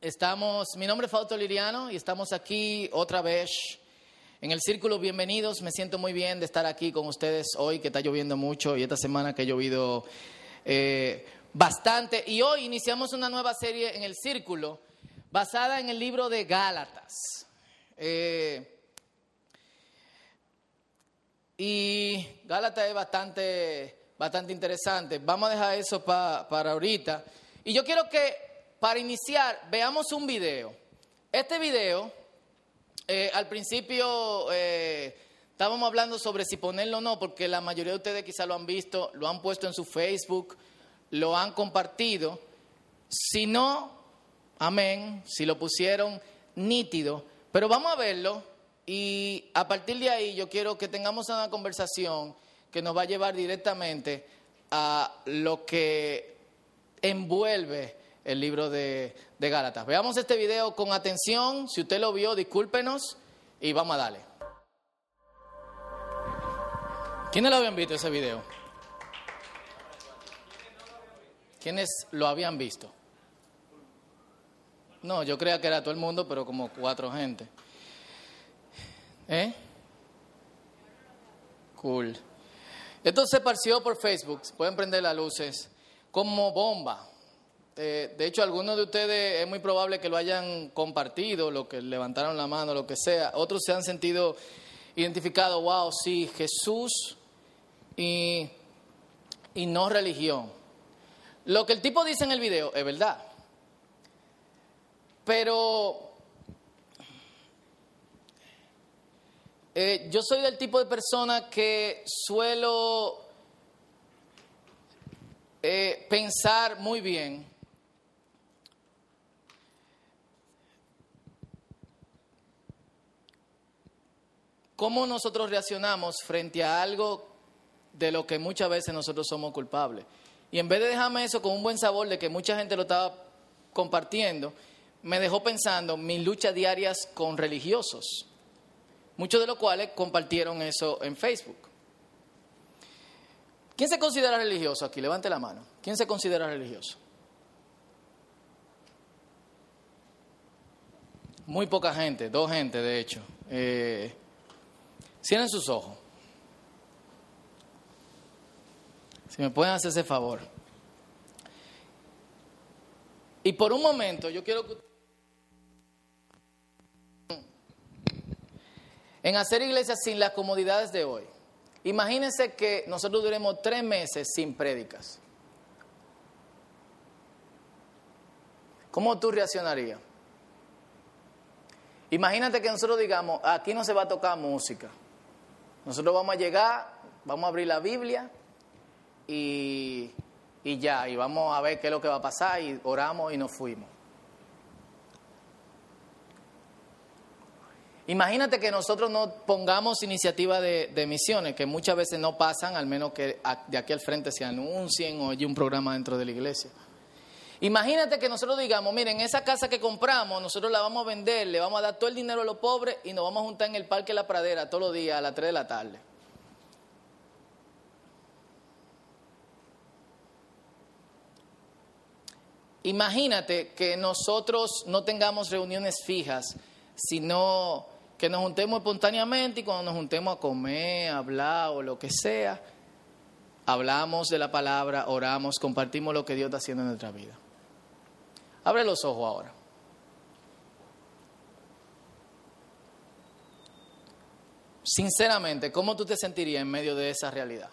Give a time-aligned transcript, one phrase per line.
[0.00, 3.50] Estamos, mi nombre es Fausto Liriano y estamos aquí otra vez
[4.40, 5.00] en el Círculo.
[5.00, 8.76] Bienvenidos, me siento muy bien de estar aquí con ustedes hoy que está lloviendo mucho
[8.76, 10.04] y esta semana que ha llovido
[10.64, 12.22] eh, bastante.
[12.28, 14.78] Y hoy iniciamos una nueva serie en el Círculo
[15.32, 17.12] basada en el libro de Gálatas.
[17.96, 18.78] Eh,
[21.56, 25.18] y Gálatas es bastante, bastante interesante.
[25.18, 27.24] Vamos a dejar eso para ahorita.
[27.64, 28.47] Y yo quiero que,
[28.80, 30.72] para iniciar, veamos un video.
[31.32, 32.12] Este video,
[33.06, 35.16] eh, al principio eh,
[35.50, 38.66] estábamos hablando sobre si ponerlo o no, porque la mayoría de ustedes quizá lo han
[38.66, 40.56] visto, lo han puesto en su Facebook,
[41.10, 42.38] lo han compartido.
[43.08, 43.90] Si no,
[44.58, 46.20] amén, si lo pusieron
[46.54, 48.42] nítido, pero vamos a verlo
[48.86, 52.34] y a partir de ahí yo quiero que tengamos una conversación
[52.70, 54.24] que nos va a llevar directamente
[54.70, 56.36] a lo que
[57.02, 57.97] envuelve
[58.28, 59.86] el libro de, de Gálatas.
[59.86, 61.66] Veamos este video con atención.
[61.66, 63.16] Si usted lo vio, discúlpenos
[63.58, 64.20] y vamos a darle.
[67.32, 68.42] ¿Quiénes lo habían visto ese video?
[71.58, 72.92] ¿Quiénes lo habían visto?
[75.00, 77.48] No, yo creía que era todo el mundo, pero como cuatro gente.
[79.26, 79.54] ¿Eh?
[81.76, 82.14] Cool.
[83.02, 85.70] Esto se parció por Facebook, pueden prender las luces,
[86.10, 87.08] como bomba.
[87.80, 91.80] Eh, de hecho, algunos de ustedes es muy probable que lo hayan compartido, lo que
[91.80, 93.30] levantaron la mano, lo que sea.
[93.34, 94.36] Otros se han sentido
[94.96, 97.16] identificados, wow, sí, Jesús
[97.96, 98.50] y,
[99.54, 100.50] y no religión.
[101.44, 103.22] Lo que el tipo dice en el video es verdad.
[105.24, 106.08] Pero
[109.80, 113.20] Eh, yo soy del tipo de persona que suelo
[115.62, 117.46] eh, pensar muy bien.
[124.78, 127.28] ¿Cómo nosotros reaccionamos frente a algo
[127.92, 130.06] de lo que muchas veces nosotros somos culpables?
[130.50, 132.82] Y en vez de dejarme eso con un buen sabor de que mucha gente lo
[132.82, 133.14] estaba
[133.74, 134.54] compartiendo,
[135.02, 138.28] me dejó pensando mis luchas diarias con religiosos
[139.18, 141.56] muchos de los cuales compartieron eso en Facebook.
[143.76, 145.00] ¿Quién se considera religioso aquí?
[145.00, 145.60] Levante la mano.
[145.82, 146.96] ¿Quién se considera religioso?
[151.46, 153.20] Muy poca gente, dos gente de hecho.
[153.50, 154.14] Eh,
[155.28, 155.94] cierren sus ojos.
[159.28, 160.40] Si me pueden hacer ese favor.
[163.42, 164.78] Y por un momento yo quiero que
[169.22, 171.24] en hacer iglesias sin las comodidades de hoy.
[171.84, 175.18] Imagínense que nosotros duremos tres meses sin prédicas.
[178.90, 180.00] ¿Cómo tú reaccionarías?
[182.10, 184.90] Imagínate que nosotros digamos, aquí no se va a tocar música.
[185.88, 186.86] Nosotros vamos a llegar,
[187.24, 188.30] vamos a abrir la Biblia
[189.26, 190.10] y,
[190.62, 193.32] y ya, y vamos a ver qué es lo que va a pasar y oramos
[193.32, 193.88] y nos fuimos.
[198.08, 203.14] Imagínate que nosotros no pongamos iniciativa de, misiones, que muchas veces no pasan, al menos
[203.14, 206.70] que de aquí al frente se anuncien o hay un programa dentro de la iglesia.
[207.60, 211.58] Imagínate que nosotros digamos, miren, esa casa que compramos, nosotros la vamos a vender, le
[211.58, 213.74] vamos a dar todo el dinero a los pobres y nos vamos a juntar en
[213.74, 215.98] el Parque La Pradera todos los días a las 3 de la tarde.
[222.84, 226.56] Imagínate que nosotros no tengamos reuniones fijas,
[226.94, 227.86] sino
[228.16, 232.62] que nos juntemos espontáneamente y cuando nos juntemos a comer, hablar o lo que sea,
[233.66, 237.36] hablamos de la palabra, oramos, compartimos lo que Dios está haciendo en nuestra vida.
[238.64, 239.52] Abre los ojos ahora.
[244.82, 247.70] Sinceramente, ¿cómo tú te sentirías en medio de esa realidad?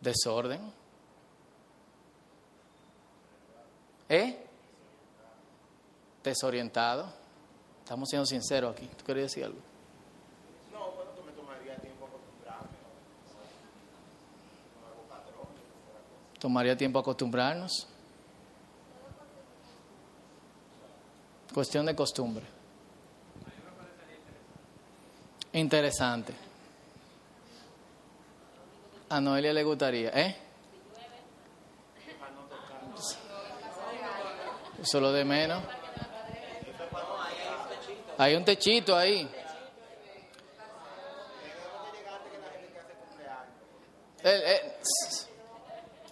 [0.00, 0.60] Desorden.
[4.08, 4.47] ¿Eh?
[6.28, 7.10] Desorientado.
[7.82, 8.86] Estamos siendo sinceros aquí.
[8.98, 9.58] ¿Tú querías decir algo?
[10.70, 12.68] No, bueno, tú me tomaría tiempo acostumbrarme.
[16.38, 17.86] Tomaría tiempo acostumbrarnos.
[21.54, 22.44] Cuestión de costumbre.
[25.54, 26.34] Interesante.
[29.08, 30.36] A Noelia le gustaría, ¿eh?
[34.82, 35.77] Solo de menos.
[38.20, 39.30] Hay un techito ahí.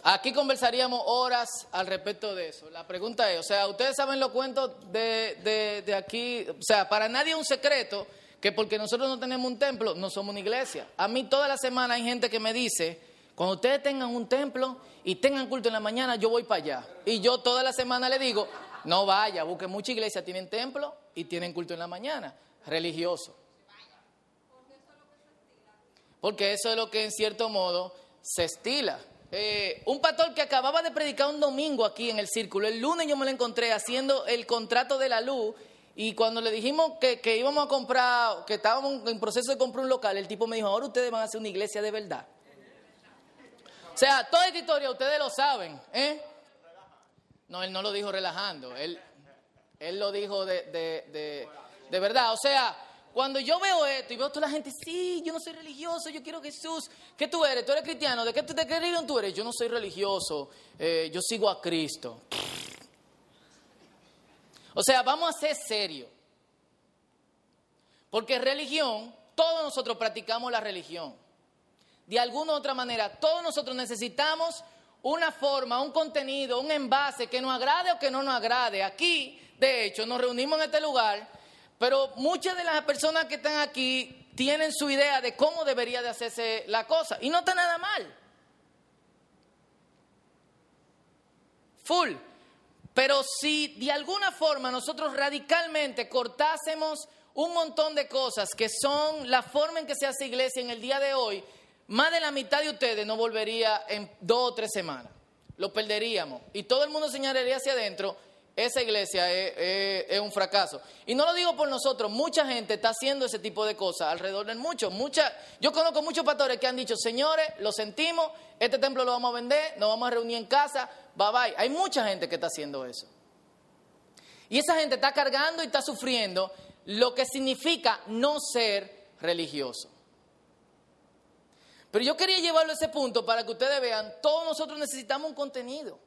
[0.05, 2.71] aquí conversaríamos horas al respecto de eso.
[2.71, 6.89] La pregunta es, o sea, ustedes saben los cuentos de, de, de aquí, o sea,
[6.89, 8.07] para nadie es un secreto
[8.41, 10.87] que porque nosotros no tenemos un templo, no somos una iglesia.
[10.97, 13.01] A mí toda la semana hay gente que me dice,
[13.35, 16.89] cuando ustedes tengan un templo y tengan culto en la mañana, yo voy para allá.
[17.05, 18.47] Y yo toda la semana le digo,
[18.85, 22.33] no vaya, busque mucha iglesia, tienen templo y tienen culto en la mañana,
[22.67, 23.35] religioso.
[26.21, 29.01] Porque eso es lo que en cierto modo se estila.
[29.33, 33.09] Eh, un pastor que acababa de predicar un domingo aquí en el círculo, el lunes
[33.09, 35.55] yo me lo encontré haciendo el contrato de la luz
[35.97, 39.85] y cuando le dijimos que, que, íbamos a comprar, que estábamos en proceso de comprar
[39.85, 42.27] un local, el tipo me dijo, ahora ustedes van a hacer una iglesia de verdad.
[43.95, 46.21] O sea, toda esta historia ustedes lo saben, ¿eh?
[47.49, 49.01] No, él no lo dijo relajando, él,
[49.79, 51.49] él lo dijo de, de,
[51.91, 52.33] de, verdad.
[52.33, 52.77] O sea,
[53.13, 56.09] cuando yo veo esto y veo a toda la gente, sí, yo no soy religioso,
[56.11, 56.91] yo quiero Jesús.
[57.17, 57.65] ¿Qué tú eres?
[57.65, 58.25] ¿Tú eres cristiano?
[58.25, 59.35] ¿De qué, de qué religión tú eres?
[59.35, 62.23] Yo no soy religioso, eh, yo sigo a Cristo.
[64.75, 66.09] O sea, vamos a ser serios.
[68.11, 71.15] Porque religión, todos nosotros practicamos la religión.
[72.07, 74.63] De alguna u otra manera, todos nosotros necesitamos
[75.03, 78.83] una forma, un contenido, un envase que nos agrade o que no nos agrade.
[78.83, 81.29] Aquí, de hecho, nos reunimos en este lugar,
[81.79, 86.09] pero muchas de las personas que están aquí tienen su idea de cómo debería de
[86.09, 87.19] hacerse la cosa.
[87.21, 88.15] Y no está nada mal.
[91.85, 92.13] Full.
[92.95, 99.43] Pero si de alguna forma nosotros radicalmente cortásemos un montón de cosas que son la
[99.43, 101.45] forma en que se hace iglesia en el día de hoy,
[101.89, 105.13] más de la mitad de ustedes no volvería en dos o tres semanas.
[105.59, 106.43] Lo perderíamos.
[106.53, 108.17] Y todo el mundo señalaría hacia adentro,
[108.57, 110.81] esa iglesia es, un fracaso.
[111.05, 114.47] Y no lo digo por nosotros, mucha gente está haciendo ese tipo de cosas alrededor
[114.47, 114.91] del mucho.
[114.91, 115.31] Mucha,
[115.61, 119.35] yo conozco muchos pastores que han dicho, señores, lo sentimos, este templo lo vamos a
[119.35, 121.55] vender, nos vamos a reunir en casa, bye bye.
[121.59, 123.07] Hay mucha gente que está haciendo eso.
[124.49, 126.51] Y esa gente está cargando y está sufriendo
[126.87, 129.91] lo que significa no ser religioso.
[131.91, 135.35] Pero yo quería llevarlo a ese punto para que ustedes vean, todos nosotros necesitamos un
[135.35, 136.06] contenido.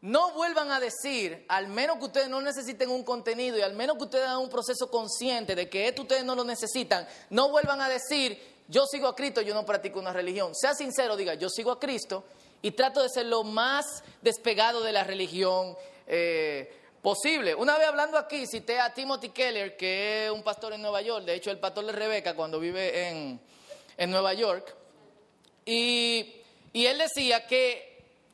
[0.00, 3.96] No vuelvan a decir, al menos que ustedes no necesiten un contenido y al menos
[3.96, 7.80] que ustedes hagan un proceso consciente de que esto ustedes no lo necesitan, no vuelvan
[7.80, 10.54] a decir, yo sigo a Cristo, yo no practico una religión.
[10.54, 12.24] Sea sincero, diga, yo sigo a Cristo
[12.62, 16.72] y trato de ser lo más despegado de la religión eh,
[17.02, 17.56] posible.
[17.56, 21.24] Una vez hablando aquí, cité a Timothy Keller, que es un pastor en Nueva York,
[21.24, 23.40] de hecho el pastor de Rebeca cuando vive en,
[24.10, 24.76] Nueva York,
[25.64, 27.87] y él decía que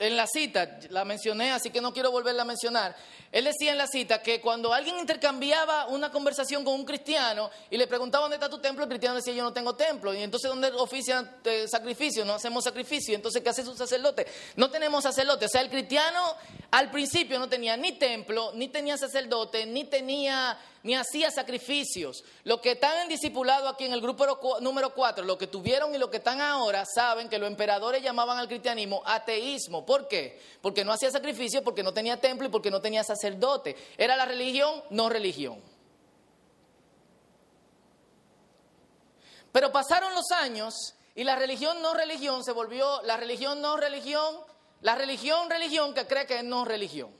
[0.06, 2.96] en la cita, la mencioné, así que no quiero volverla a mencionar.
[3.34, 7.76] Él decía en la cita que cuando alguien intercambiaba una conversación con un cristiano y
[7.76, 10.14] le preguntaba dónde está tu templo, el cristiano decía yo no tengo templo.
[10.14, 12.24] Y entonces ¿dónde ofician eh, sacrificio?
[12.24, 13.12] No hacemos sacrificio.
[13.12, 14.24] Entonces ¿qué hace un sacerdote?
[14.54, 15.46] No tenemos sacerdote.
[15.46, 16.36] O sea, el cristiano
[16.70, 22.22] al principio no tenía ni templo, ni tenía sacerdote, ni tenía ni hacía sacrificios.
[22.44, 24.26] Los que están en discipulado aquí en el grupo
[24.60, 28.38] número 4, los que tuvieron y los que están ahora, saben que los emperadores llamaban
[28.38, 29.86] al cristianismo ateísmo.
[29.86, 30.38] ¿Por qué?
[30.60, 33.23] Porque no hacía sacrificio, porque no tenía templo y porque no tenía sacerdote.
[33.96, 35.60] Era la religión, no religión.
[39.52, 44.36] Pero pasaron los años y la religión no religión se volvió la religión no religión,
[44.80, 47.10] la religión religión que cree que es no religión.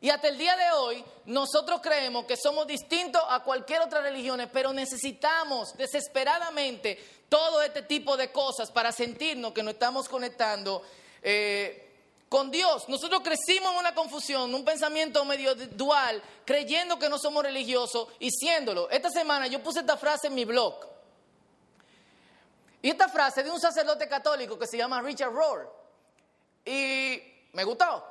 [0.00, 4.48] Y hasta el día de hoy nosotros creemos que somos distintos a cualquier otra religión,
[4.52, 10.82] pero necesitamos desesperadamente todo este tipo de cosas para sentirnos que nos estamos conectando
[11.22, 11.87] eh,
[12.28, 12.88] con Dios.
[12.88, 18.30] Nosotros crecimos en una confusión, un pensamiento medio dual, creyendo que no somos religiosos y
[18.30, 18.90] siéndolo.
[18.90, 20.86] Esta semana yo puse esta frase en mi blog.
[22.80, 25.72] Y esta frase de un sacerdote católico que se llama Richard Rohr.
[26.64, 27.20] Y
[27.52, 28.04] me gustó.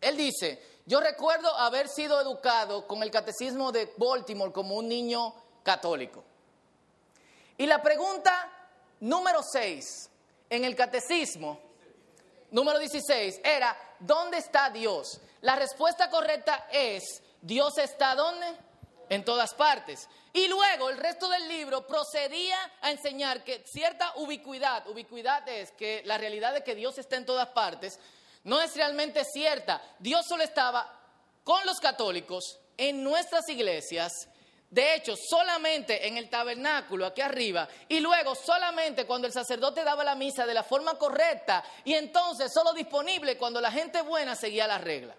[0.00, 5.34] Él dice, yo recuerdo haber sido educado con el catecismo de Baltimore como un niño
[5.62, 6.24] católico.
[7.56, 8.50] Y la pregunta
[9.00, 10.10] número 6
[10.50, 11.60] en el catecismo,
[12.54, 15.20] número 16, era, ¿dónde está Dios?
[15.40, 17.02] La respuesta correcta es,
[17.42, 18.46] Dios está ¿dónde?
[19.08, 20.08] En todas partes.
[20.32, 26.02] Y luego el resto del libro procedía a enseñar que cierta ubicuidad, ubicuidad es que
[26.04, 27.98] la realidad de que Dios está en todas partes,
[28.44, 29.82] no es realmente cierta.
[29.98, 31.00] Dios solo estaba
[31.42, 34.28] con los católicos en nuestras iglesias,
[34.74, 40.02] de hecho, solamente en el tabernáculo, aquí arriba, y luego solamente cuando el sacerdote daba
[40.02, 44.66] la misa de la forma correcta, y entonces solo disponible cuando la gente buena seguía
[44.66, 45.14] la regla.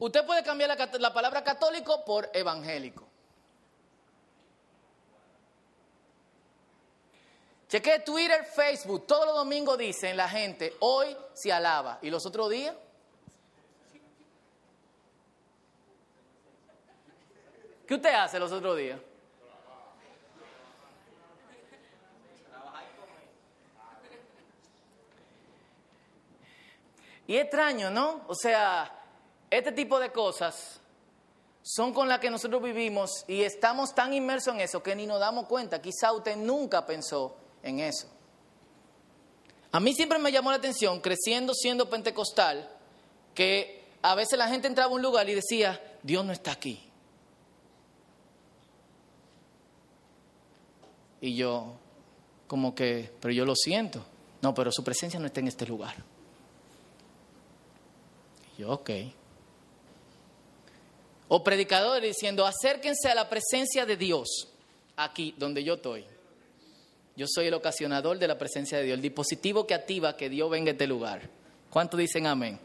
[0.00, 3.06] Usted puede cambiar la, la palabra católico por evangélico.
[7.68, 12.00] Cheque Twitter, Facebook, todos los domingos dicen la gente, hoy se alaba.
[12.02, 12.74] ¿Y los otros días?
[17.90, 19.00] ¿Qué usted hace los otros días?
[27.26, 28.20] Y extraño, ¿no?
[28.28, 28.96] O sea,
[29.50, 30.78] este tipo de cosas
[31.64, 35.18] son con las que nosotros vivimos y estamos tan inmersos en eso que ni nos
[35.18, 35.82] damos cuenta.
[35.82, 38.06] Quizá usted nunca pensó en eso.
[39.72, 42.70] A mí siempre me llamó la atención, creciendo siendo pentecostal,
[43.34, 46.89] que a veces la gente entraba a un lugar y decía, Dios no está aquí.
[51.20, 51.74] Y yo,
[52.46, 54.04] como que, pero yo lo siento.
[54.42, 55.94] No, pero su presencia no está en este lugar.
[58.56, 58.90] Y yo, ok.
[61.28, 64.48] O predicadores diciendo, acérquense a la presencia de Dios,
[64.96, 66.04] aquí donde yo estoy.
[67.16, 70.50] Yo soy el ocasionador de la presencia de Dios, el dispositivo que activa que Dios
[70.50, 71.28] venga a este lugar.
[71.68, 72.58] ¿Cuántos dicen amén?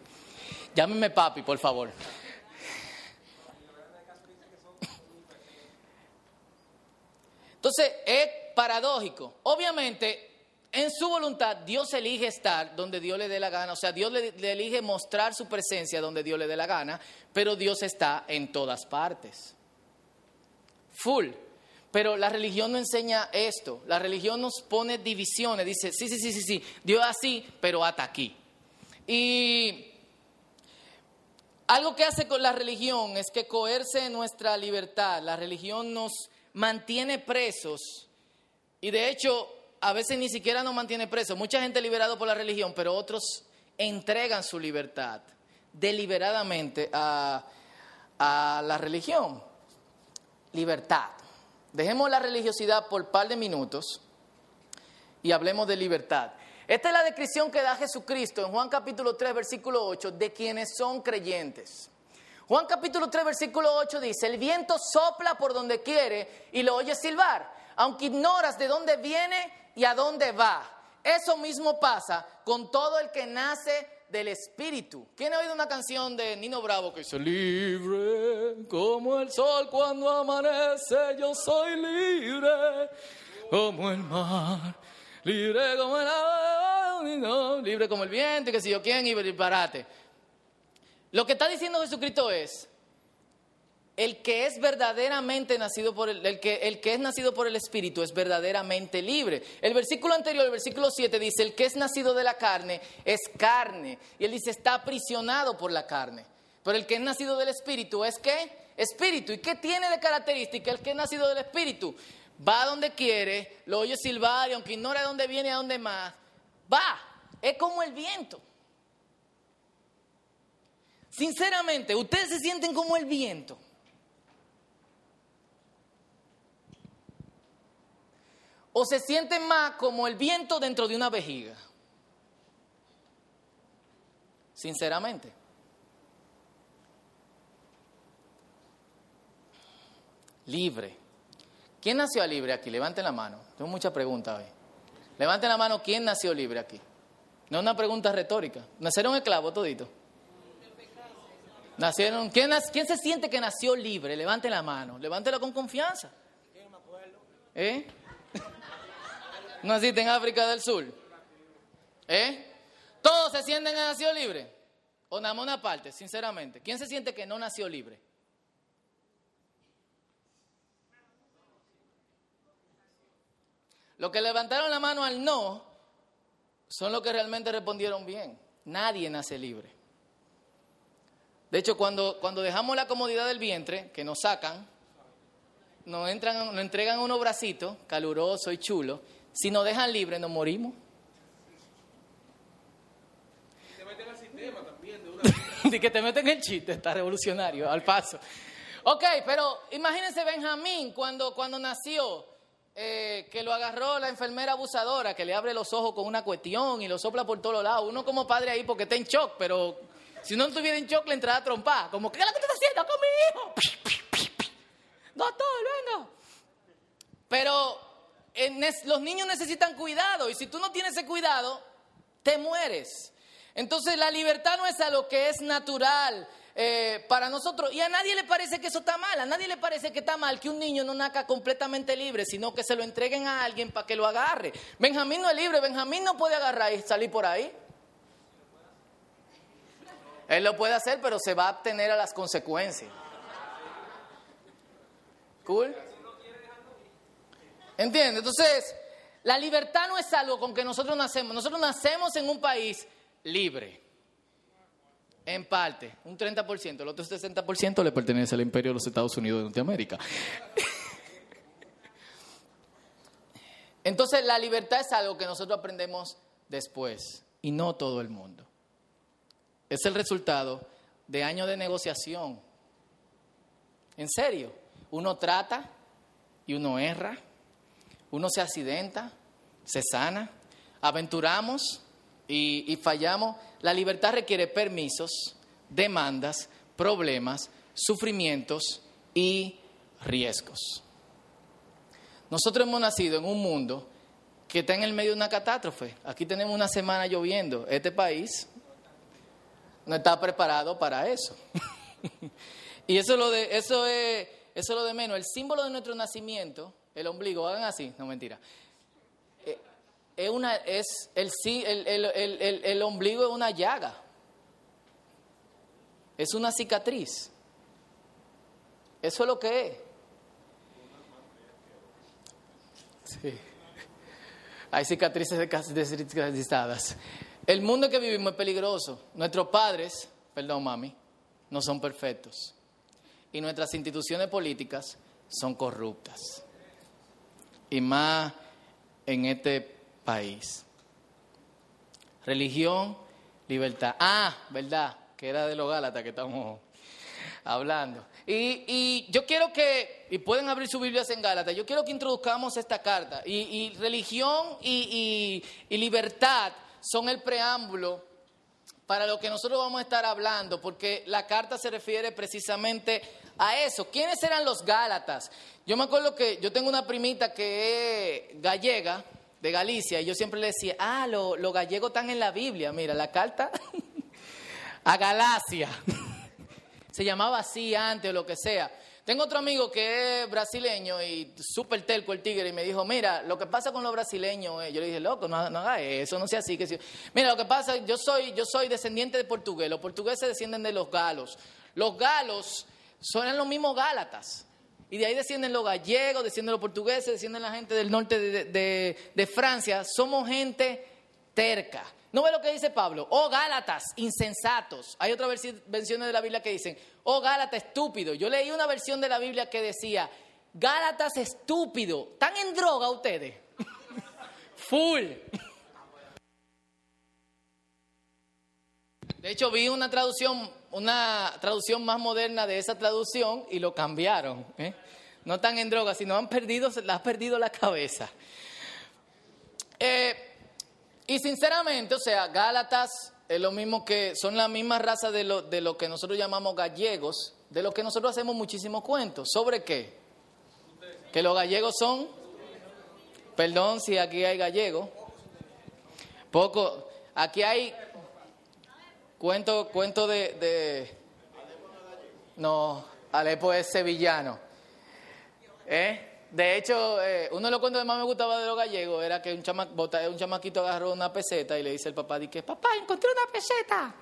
[0.73, 1.91] Llámeme papi, por favor.
[7.55, 9.35] Entonces, es paradójico.
[9.43, 10.35] Obviamente,
[10.71, 13.73] en su voluntad, Dios elige estar donde Dios le dé la gana.
[13.73, 16.99] O sea, Dios le, elige mostrar su presencia donde Dios le dé la gana,
[17.31, 19.55] pero Dios está en todas partes.
[20.93, 21.27] Full.
[21.91, 23.83] Pero la religión no enseña esto.
[23.87, 25.65] La religión nos pone divisiones.
[25.65, 28.35] Dice, sí, sí, sí, sí, sí, Dios así, pero hasta aquí.
[29.07, 29.93] Y
[31.67, 35.23] algo que hace con la religión es que coerce nuestra libertad.
[35.23, 36.11] La religión nos
[36.51, 38.09] mantiene presos.
[38.85, 39.51] Y de hecho,
[39.81, 41.35] a veces ni siquiera nos mantiene presos.
[41.35, 43.43] Mucha gente liberada por la religión, pero otros
[43.79, 45.21] entregan su libertad
[45.73, 47.43] deliberadamente a,
[48.19, 49.41] la religión.
[50.53, 51.07] Libertad.
[51.73, 54.01] Dejemos la religiosidad por par de minutos
[55.23, 56.33] y hablemos de libertad.
[56.67, 60.75] Esta es la descripción que da Jesucristo en Juan capítulo 3, versículo 8, de quienes
[60.77, 61.89] son creyentes.
[62.47, 66.99] Juan capítulo 3, versículo 8 dice, el viento sopla por donde quiere y lo oyes
[67.01, 70.63] silbar, aunque ignoras de dónde viene y a dónde va.
[71.03, 75.07] Eso mismo pasa con todo el que nace del Espíritu.
[75.15, 80.09] ¿Quién ha oído una canción de Nino Bravo que dice, libre como el sol cuando
[80.09, 82.89] amanece, yo soy libre
[83.49, 84.75] como el mar,
[85.23, 86.07] libre como el
[87.63, 89.85] libre como el viento y que si yo quién y disparate.
[91.11, 92.67] Lo que está diciendo Jesucristo es,
[93.97, 98.03] el que es verdaderamente nacido por el, que, el que es nacido por el Espíritu
[98.03, 99.41] es verdaderamente libre.
[99.61, 103.21] El versículo anterior, el versículo 7, dice, el que es nacido de la carne es
[103.37, 103.97] carne.
[104.19, 106.25] Y él dice, está aprisionado por la carne.
[106.63, 108.51] Pero el que es nacido del Espíritu es qué?
[108.75, 109.31] Espíritu.
[109.31, 111.95] ¿Y qué tiene de característica el que es nacido del Espíritu?
[112.45, 116.13] Va donde quiere, lo oye silbar y aunque ignora dónde viene a dónde más,
[116.71, 116.99] va.
[117.41, 118.41] Es como el viento.
[121.11, 123.57] Sinceramente, ustedes se sienten como el viento.
[128.77, 131.55] O se sienten más como el viento dentro de una vejiga?
[134.53, 135.31] Sinceramente.
[140.47, 140.93] Libre.
[141.81, 142.69] ¿Quién nació libre aquí?
[142.69, 143.39] Levanten la mano.
[143.57, 144.45] Tengo muchas preguntas hoy.
[145.17, 146.81] Levanten la mano, ¿quién nació libre aquí?
[147.49, 148.59] No es una pregunta retórica.
[148.79, 149.87] ¿Nacieron esclavos todito?
[151.77, 152.29] Nacieron.
[152.29, 154.17] ¿Quién, ¿Quién, se siente que nació libre?
[154.17, 154.99] Levanten la mano.
[154.99, 156.11] Levántela con confianza.
[157.53, 157.87] ¿Eh?
[159.65, 160.85] Naciste en África del Sur?
[162.07, 162.53] ¿Eh?
[163.01, 164.53] ¿Todos se sienten que nació libre?
[165.09, 166.61] ¿O nada más sinceramente?
[166.61, 167.99] ¿Quién se siente que no nació libre?
[173.97, 175.63] Los que levantaron la mano al no
[176.67, 178.37] son los que realmente respondieron bien.
[178.65, 179.69] Nadie nace libre.
[181.51, 184.67] De hecho, cuando, cuando dejamos la comodidad del vientre, que nos sacan,
[185.85, 188.99] nos, entran, nos entregan unos bracitos calurosos y chulos,
[189.35, 190.73] si nos dejan libres, nos morimos.
[195.63, 195.69] Y.
[195.69, 198.19] De, que te meten el chiste, está revolucionario, al paso.
[198.83, 202.23] Ok, pero imagínense Benjamín cuando, cuando nació,
[202.75, 206.83] eh, que lo agarró la enfermera abusadora, que le abre los ojos con una cuestión
[206.83, 207.89] y lo sopla por todos lados.
[207.89, 209.79] Uno como padre ahí porque está en shock, pero
[210.21, 211.89] si no estuviera en shock le entraba a trompar.
[211.89, 213.53] Como, ¿qué es lo que estás haciendo con mi hijo?
[215.15, 215.47] Doctor,
[215.87, 216.09] venga.
[217.27, 217.84] Pero
[218.85, 221.61] los niños necesitan cuidado y si tú no tienes ese cuidado,
[222.23, 223.11] te mueres.
[223.53, 226.27] Entonces la libertad no es a lo que es natural.
[226.55, 227.71] eh, para nosotros.
[227.73, 230.15] Y a nadie le parece que eso está mal, a nadie le parece que está
[230.17, 233.71] mal que un niño no naca completamente libre, sino que se lo entreguen a alguien
[233.71, 234.53] para que lo agarre.
[234.79, 237.51] Benjamín no es libre, Benjamín no puede agarrar y salir por ahí.
[240.27, 242.89] Él lo puede hacer, pero se va a tener a las consecuencias.
[245.43, 245.75] ¿Cool?
[247.77, 248.19] ¿Entiendes?
[248.19, 248.75] Entonces,
[249.23, 251.33] la libertad no es algo con que nosotros nacemos.
[251.33, 252.87] Nosotros nacemos en un país
[253.23, 253.81] libre.
[255.25, 256.81] En parte, un 30%.
[256.81, 259.97] El otro 60% le pertenece al imperio de los Estados Unidos de Norteamérica.
[263.83, 266.17] Entonces, la libertad es algo que nosotros aprendemos
[266.47, 268.45] después y no todo el mundo.
[269.69, 270.67] Es el resultado
[271.07, 272.39] de años de negociación.
[273.97, 274.53] En serio,
[274.91, 275.71] uno trata
[276.45, 277.17] y uno erra
[278.15, 279.11] uno se accidenta,
[279.65, 280.31] se sana,
[280.79, 281.81] aventuramos
[282.29, 283.35] y, fallamos.
[283.59, 285.35] La libertad requiere permisos,
[285.69, 288.81] demandas, problemas, sufrimientos
[289.13, 289.59] y
[290.05, 290.81] riesgos.
[292.29, 293.85] Nosotros hemos nacido en un mundo
[294.47, 295.93] que está en el medio de una catástrofe.
[296.05, 297.67] Aquí tenemos una semana lloviendo.
[297.67, 298.47] Este país
[299.85, 301.35] no está preparado para eso.
[302.87, 305.17] y eso lo de, eso es, eso es lo de menos.
[305.17, 308.39] El símbolo de nuestro nacimiento el ombligo, hagan así, no mentira.
[309.45, 309.59] Eh,
[310.15, 311.29] es una, es el,
[311.85, 314.01] el, el, el, ombligo es una llaga.
[316.17, 317.29] Es una cicatriz.
[319.01, 319.77] Eso es lo que es.
[323.03, 323.37] Sí.
[324.71, 325.37] Hay cicatrices
[325.73, 326.95] descicatrizadas.
[327.45, 329.01] El mundo que vivimos es peligroso.
[329.15, 330.95] Nuestros padres, perdón mami,
[331.49, 332.55] no son perfectos.
[333.33, 334.97] Y nuestras instituciones políticas
[335.27, 336.44] son corruptas
[337.75, 338.31] y más
[339.05, 339.59] en este
[340.05, 340.65] país.
[342.25, 342.97] Religión,
[343.49, 343.95] libertad.
[343.99, 346.59] Ah, verdad, que era de los Gálatas que estamos
[347.43, 348.05] hablando.
[348.25, 352.55] Y, yo quiero que, y pueden abrir sus Biblias en Gálatas, yo quiero que introduzcamos
[352.55, 353.21] esta carta.
[353.25, 358.05] Y, religión y, y libertad son el preámbulo
[358.87, 363.01] para lo que nosotros vamos a estar hablando, porque la carta se refiere precisamente
[363.37, 363.89] a eso.
[363.89, 365.31] ¿Quiénes eran los Gálatas?
[365.65, 369.03] Yo me acuerdo que yo tengo una primita que es gallega,
[369.41, 372.71] de Galicia, y yo siempre le decía, ah, los lo gallegos están en la Biblia,
[372.71, 373.51] mira, la carta
[374.83, 375.69] a Galacia.
[376.91, 378.71] Se llamaba así antes o lo que sea.
[379.03, 383.21] Tengo otro amigo que es brasileño y súper telco el tigre y me dijo, mira,
[383.21, 386.27] lo que pasa con los brasileños, yo le dije, loco, no, no haga eso, no
[386.27, 386.57] sea así.
[386.57, 386.79] Que
[387.13, 390.71] Mira, lo que pasa, yo soy, yo soy descendiente de portugués, los portugueses descienden de
[390.71, 391.37] los galos.
[391.75, 392.65] Los galos
[393.05, 394.47] son los mismos gálatas.
[394.89, 399.27] Y de ahí descienden los gallegos, descienden los portugueses, descienden la gente del norte de,
[399.33, 399.83] Francia.
[399.83, 400.87] Somos gente
[401.33, 401.83] terca.
[402.11, 403.07] ¿No ve lo que dice Pablo?
[403.11, 404.95] Oh Gálatas, insensatos.
[404.99, 405.29] Hay otras
[405.67, 408.13] versiones de la Biblia que dicen, oh Gálatas, estúpido.
[408.13, 410.09] Yo leí una versión de la Biblia que decía,
[410.53, 412.09] Gálatas, estúpido.
[412.13, 413.35] ¿Están en droga ustedes?
[414.69, 415.03] Full.
[419.19, 424.45] De hecho, vi una traducción, una traducción más moderna de esa traducción y lo cambiaron.
[424.57, 424.73] ¿eh?
[425.23, 428.09] No están en droga, sino han perdido, han perdido la cabeza.
[429.79, 430.13] Eh,
[431.07, 435.43] y sinceramente, o sea, Gálatas es lo mismo que son la misma raza de lo,
[435.43, 439.29] de lo que nosotros llamamos gallegos, de lo que nosotros hacemos muchísimos cuentos.
[439.31, 439.93] ¿Sobre qué?
[441.13, 442.09] Que los gallegos son,
[443.37, 444.89] perdón si aquí hay gallegos,
[446.31, 447.73] poco, aquí hay
[449.17, 450.91] Cuento, cuento de,
[452.37, 454.37] No, Alepo es sevillano.
[455.65, 456.11] ¿Eh?
[456.31, 459.21] De hecho, eh, uno de los cuentos que más me gustaba de los gallegos era
[459.21, 462.69] que un, chama, un chamaquito agarró una peseta y le dice el papá, dice, papá,
[462.81, 463.95] encontré una peseta.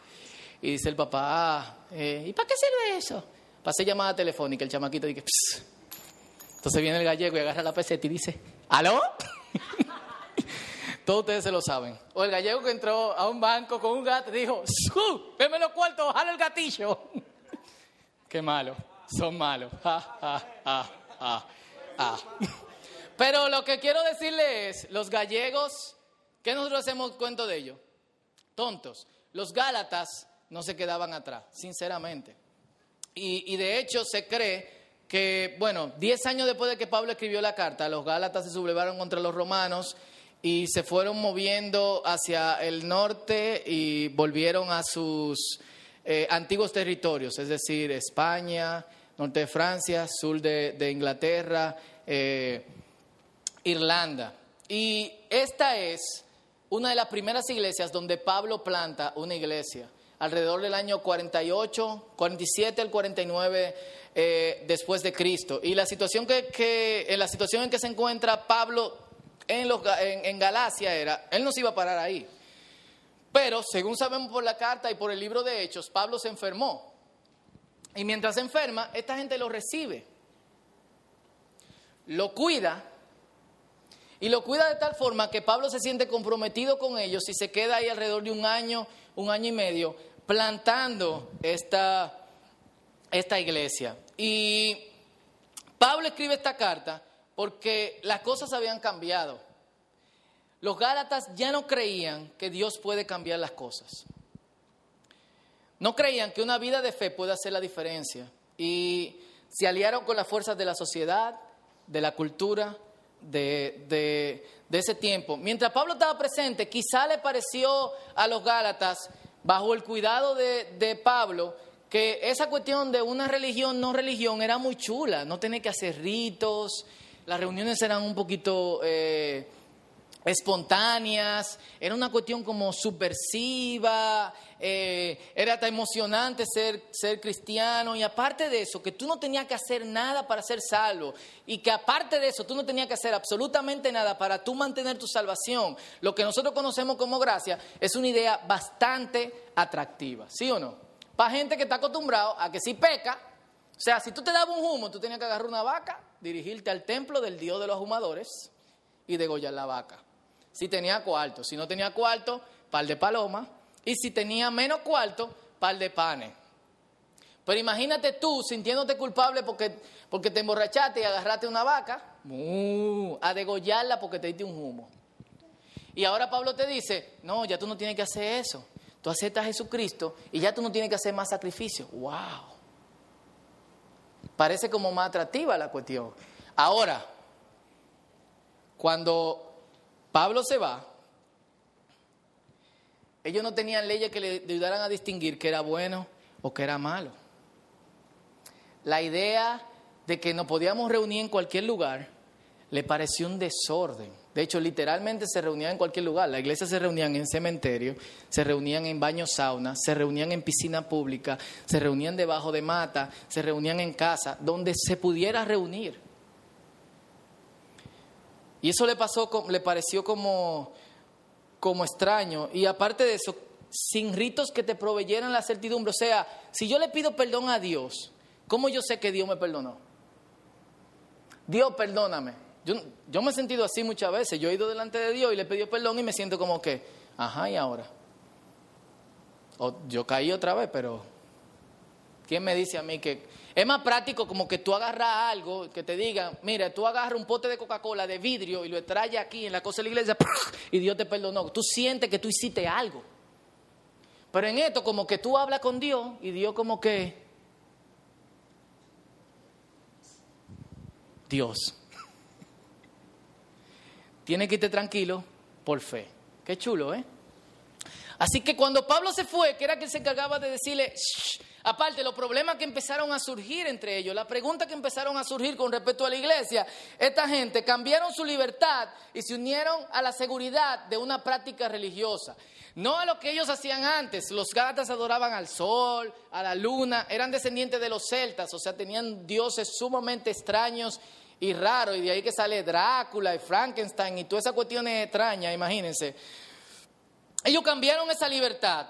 [0.61, 3.23] Y dice el papá, ah, eh, ¿y para qué sirve eso?
[3.61, 4.63] Para llamada telefónica.
[4.63, 5.73] El chamaquito dice, Psst.
[6.55, 9.01] Entonces viene el gallego y agarra la peseta y dice, ¿aló?
[11.05, 11.99] Todos ustedes se lo saben.
[12.13, 15.35] O el gallego que entró a un banco con un gato y dijo, ¡Su!
[15.37, 16.11] ¡Veme los cuartos!
[16.13, 17.09] ¡Jala el gatillo!
[18.29, 18.75] Qué malo.
[19.17, 19.71] Son malos.
[23.17, 25.95] Pero lo que quiero decirle es, los gallegos,
[26.41, 27.77] ¿qué nosotros hacemos cuento de ellos?
[28.55, 29.07] Tontos.
[29.33, 32.35] Los gálatas no se quedaban atrás, sinceramente.
[33.13, 37.39] Y, y de hecho se cree que, bueno, diez años después de que Pablo escribió
[37.41, 39.95] la carta, los gálatas se sublevaron contra los romanos
[40.45, 45.61] y se fueron moviendo hacia el norte y volvieron a sus
[46.03, 48.85] eh, antiguos territorios, es decir, España,
[49.17, 52.61] norte de Francia, sur de, Inglaterra, eh,
[53.63, 54.33] Irlanda.
[54.67, 56.25] Y esta es
[56.69, 59.89] una de las primeras iglesias donde Pablo planta una iglesia.
[60.19, 63.75] alrededor del año 48, 47 al 49
[64.15, 65.59] eh, después de Cristo.
[65.63, 69.02] Y la situación que, la situación en que se encuentra Pablo
[69.47, 72.27] en, los, Galacia era, él no se iba a parar ahí.
[73.31, 76.93] Pero, según sabemos por la carta y por el libro de Hechos, Pablo se enfermó.
[77.95, 80.05] Y mientras se enferma, esta gente lo recibe,
[82.07, 82.83] lo cuida,
[84.19, 87.51] y lo cuida de tal forma que Pablo se siente comprometido con ellos y se
[87.51, 92.19] queda ahí alrededor de un año, un año y medio, plantando esta,
[93.11, 93.97] esta iglesia.
[94.15, 94.77] Y
[95.77, 97.03] Pablo escribe esta carta
[97.35, 99.39] porque las cosas habían cambiado.
[100.61, 104.05] Los Gálatas ya no creían que Dios puede cambiar las cosas.
[105.79, 108.29] No creían que una vida de fe puede hacer la diferencia.
[108.57, 109.17] Y
[109.49, 111.37] se aliaron con las fuerzas de la sociedad,
[111.87, 112.77] de la cultura,
[113.19, 115.37] de, de, ese tiempo.
[115.37, 119.09] Mientras Pablo estaba presente, quizá le pareció a los Gálatas,
[119.43, 121.55] bajo el cuidado de, de Pablo,
[121.89, 125.25] que esa cuestión de una religión, no religión, era muy chula.
[125.25, 126.85] No tenía que hacer ritos,
[127.25, 128.79] las reuniones eran un poquito...
[128.83, 129.47] Eh,
[130.25, 138.49] espontáneas, era una cuestión como subversiva, eh, era tan emocionante ser, ser cristiano y aparte
[138.49, 141.13] de eso, que tú no tenías que hacer nada para ser salvo
[141.45, 144.97] y que aparte de eso tú no tenías que hacer absolutamente nada para tú mantener
[144.97, 150.59] tu salvación, lo que nosotros conocemos como gracia, es una idea bastante atractiva, ¿sí o
[150.59, 150.75] no?
[151.15, 153.19] Para gente que está acostumbrado a que si peca,
[153.71, 156.71] o sea, si tú te dabas un humo, tú tenías que agarrar una vaca, dirigirte
[156.71, 158.27] al templo del dios de los humadores
[159.05, 159.99] y degollar la vaca
[160.53, 161.43] si tenía cuarto.
[161.43, 163.47] Si no tenía cuarto, par de palomas.
[163.83, 166.31] Y si tenía menos cuarto, par de panes.
[167.43, 169.75] Pero imagínate tú sintiéndote culpable porque,
[170.09, 172.01] porque te emborrachaste y agarraste una vaca
[173.19, 174.87] a degollarla porque te diste un humo.
[175.95, 178.65] Y ahora Pablo te dice, no, ya tú no tienes que hacer eso.
[179.01, 181.87] Tú aceptas a Jesucristo y ya tú no tienes que hacer más sacrificio.
[181.91, 182.52] ¡Wow!
[184.35, 186.11] Parece como más atractiva la cuestión.
[186.55, 187.05] Ahora,
[188.77, 189.53] cuando
[190.13, 190.85] Pablo se va.
[193.23, 196.05] Ellos no tenían leyes que le ayudaran a distinguir qué era bueno
[196.43, 197.09] o qué era malo.
[198.83, 199.59] La idea
[200.05, 202.09] de que nos podíamos reunir en cualquier lugar
[202.69, 204.11] le pareció un desorden.
[204.33, 206.27] De hecho, literalmente se reunían en cualquier lugar.
[206.29, 207.95] La iglesia se reunían en cementerio,
[208.29, 213.11] se reunían en baños sauna, se reunían en piscina pública, se reunían debajo de mata,
[213.27, 215.99] se reunían en casa, donde se pudiera reunir.
[218.61, 220.71] Y eso le, pasó, le pareció como,
[221.59, 222.49] como extraño.
[222.53, 223.35] Y aparte de eso,
[223.69, 225.91] sin ritos que te proveyeran la certidumbre.
[225.91, 228.11] O sea, si yo le pido perdón a Dios,
[228.47, 229.77] ¿cómo yo sé que Dios me perdonó?
[231.45, 232.42] Dios, perdóname.
[232.65, 234.39] Yo, me he sentido así muchas veces.
[234.39, 236.61] Yo he ido delante de Dios y le he pedido perdón y me siento como
[236.61, 236.81] que,
[237.17, 237.85] ajá, ¿y ahora?
[239.57, 241.03] O yo caí otra vez, pero
[242.27, 243.23] ¿quién me dice a mí que
[243.53, 247.25] es más práctico como que tú agarras algo, que te digan, mira, tú agarras un
[247.25, 250.17] pote de Coca-Cola de vidrio y lo traes aquí en la cosa de la iglesia
[250.71, 251.51] y Dios te perdonó.
[251.51, 253.03] Tú sientes que tú hiciste algo.
[254.31, 257.21] Pero en esto como que tú hablas con Dios y Dios como que...
[261.29, 261.75] Dios.
[264.23, 265.23] Tiene que irte tranquilo
[265.63, 266.07] por fe.
[266.45, 267.03] Qué chulo, ¿eh?
[268.19, 270.93] Así que cuando Pablo se fue, que era quien se encargaba de decirle,
[271.63, 275.57] aparte los problemas que empezaron a surgir entre ellos, la pregunta que empezaron a surgir
[275.57, 276.65] con respecto a la iglesia,
[276.97, 282.35] esta gente cambiaron su libertad y se unieron a la seguridad de una práctica religiosa.
[282.75, 284.31] No a lo que ellos hacían antes.
[284.31, 288.75] Los gálatas adoraban al sol, a la luna, eran descendientes de los celtas, o sea,
[288.75, 290.99] tenían dioses sumamente extraños
[291.39, 295.53] y raros, y de ahí que sale Drácula y Frankenstein y todas esas cuestiones extrañas,
[295.53, 296.15] imagínense.
[297.43, 298.87] Ellos cambiaron esa libertad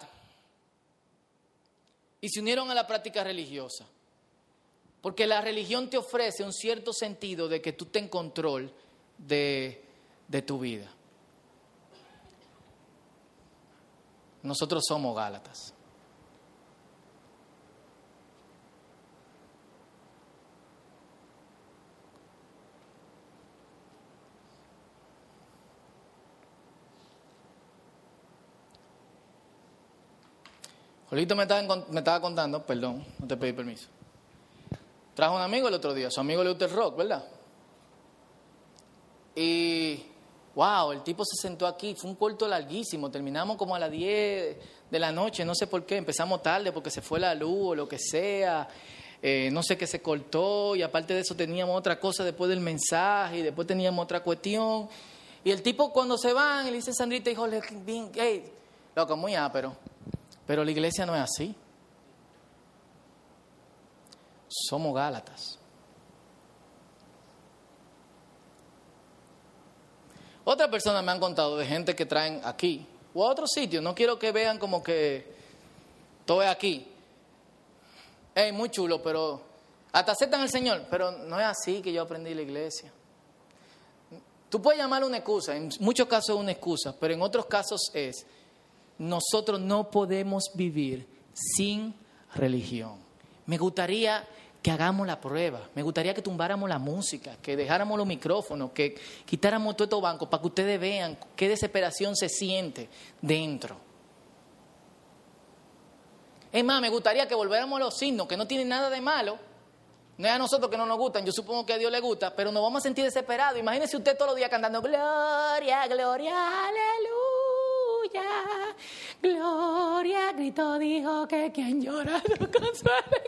[2.21, 3.85] y se unieron a la práctica religiosa.
[5.01, 8.73] Porque la religión te ofrece un cierto sentido de que tú ten control
[9.17, 9.83] de,
[10.29, 10.89] de tu vida.
[14.43, 15.72] Nosotros somos Gálatas.
[31.13, 33.87] Jolito me estaba, me estaba contando, perdón, no te pedí permiso.
[35.13, 37.23] Trajo un amigo el otro día, su amigo le gusta el rock, ¿verdad?
[39.35, 40.05] Y,
[40.55, 44.57] wow, el tipo se sentó aquí, fue un corto larguísimo, terminamos como a las 10
[44.89, 47.75] de la noche, no sé por qué, empezamos tarde porque se fue la luz o
[47.75, 48.67] lo que sea,
[49.21, 52.59] eh, no sé qué se cortó y aparte de eso teníamos otra cosa después del
[52.59, 54.89] mensaje y después teníamos otra cuestión.
[55.43, 57.45] Y el tipo cuando se van, le dice Sandrita, dijo,
[58.15, 58.51] hey,
[58.95, 59.77] loco, muy ápero
[60.45, 61.55] Pero la iglesia no es así.
[64.47, 65.59] Somos Gálatas.
[70.45, 73.81] Otras personas me han contado de gente que traen aquí o a otros sitios.
[73.81, 75.33] No quiero que vean como que
[76.25, 76.87] todo es aquí.
[78.35, 79.41] Es muy chulo, pero
[79.91, 80.83] hasta aceptan al Señor.
[80.89, 82.91] Pero no es así que yo aprendí la iglesia.
[84.53, 87.89] Tú puedes llamarlo una excusa, en muchos casos es una excusa, pero en otros casos
[87.91, 88.23] es,
[88.97, 91.93] nosotros no podemos vivir sin
[92.35, 92.97] religión.
[93.45, 94.25] Me gustaría
[94.61, 98.95] que hagamos la prueba, me gustaría que tumbáramos la música, que dejáramos los micrófonos, que
[99.25, 102.89] quitáramos todos estos bancos para que ustedes vean qué desesperación se siente
[103.21, 103.75] dentro.
[106.49, 109.37] Es más, me gustaría que volviéramos a los signos, que no tienen nada de malo,
[110.17, 112.33] no es a nosotros que no nos gustan, yo supongo que a Dios le gusta,
[112.33, 113.59] pero nos vamos a sentir desesperados.
[113.59, 117.22] Imagínese usted todos los días cantando Gloria, Gloria, Aleluya.
[119.21, 123.23] Gloria, grito dijo que quien llora no consuele.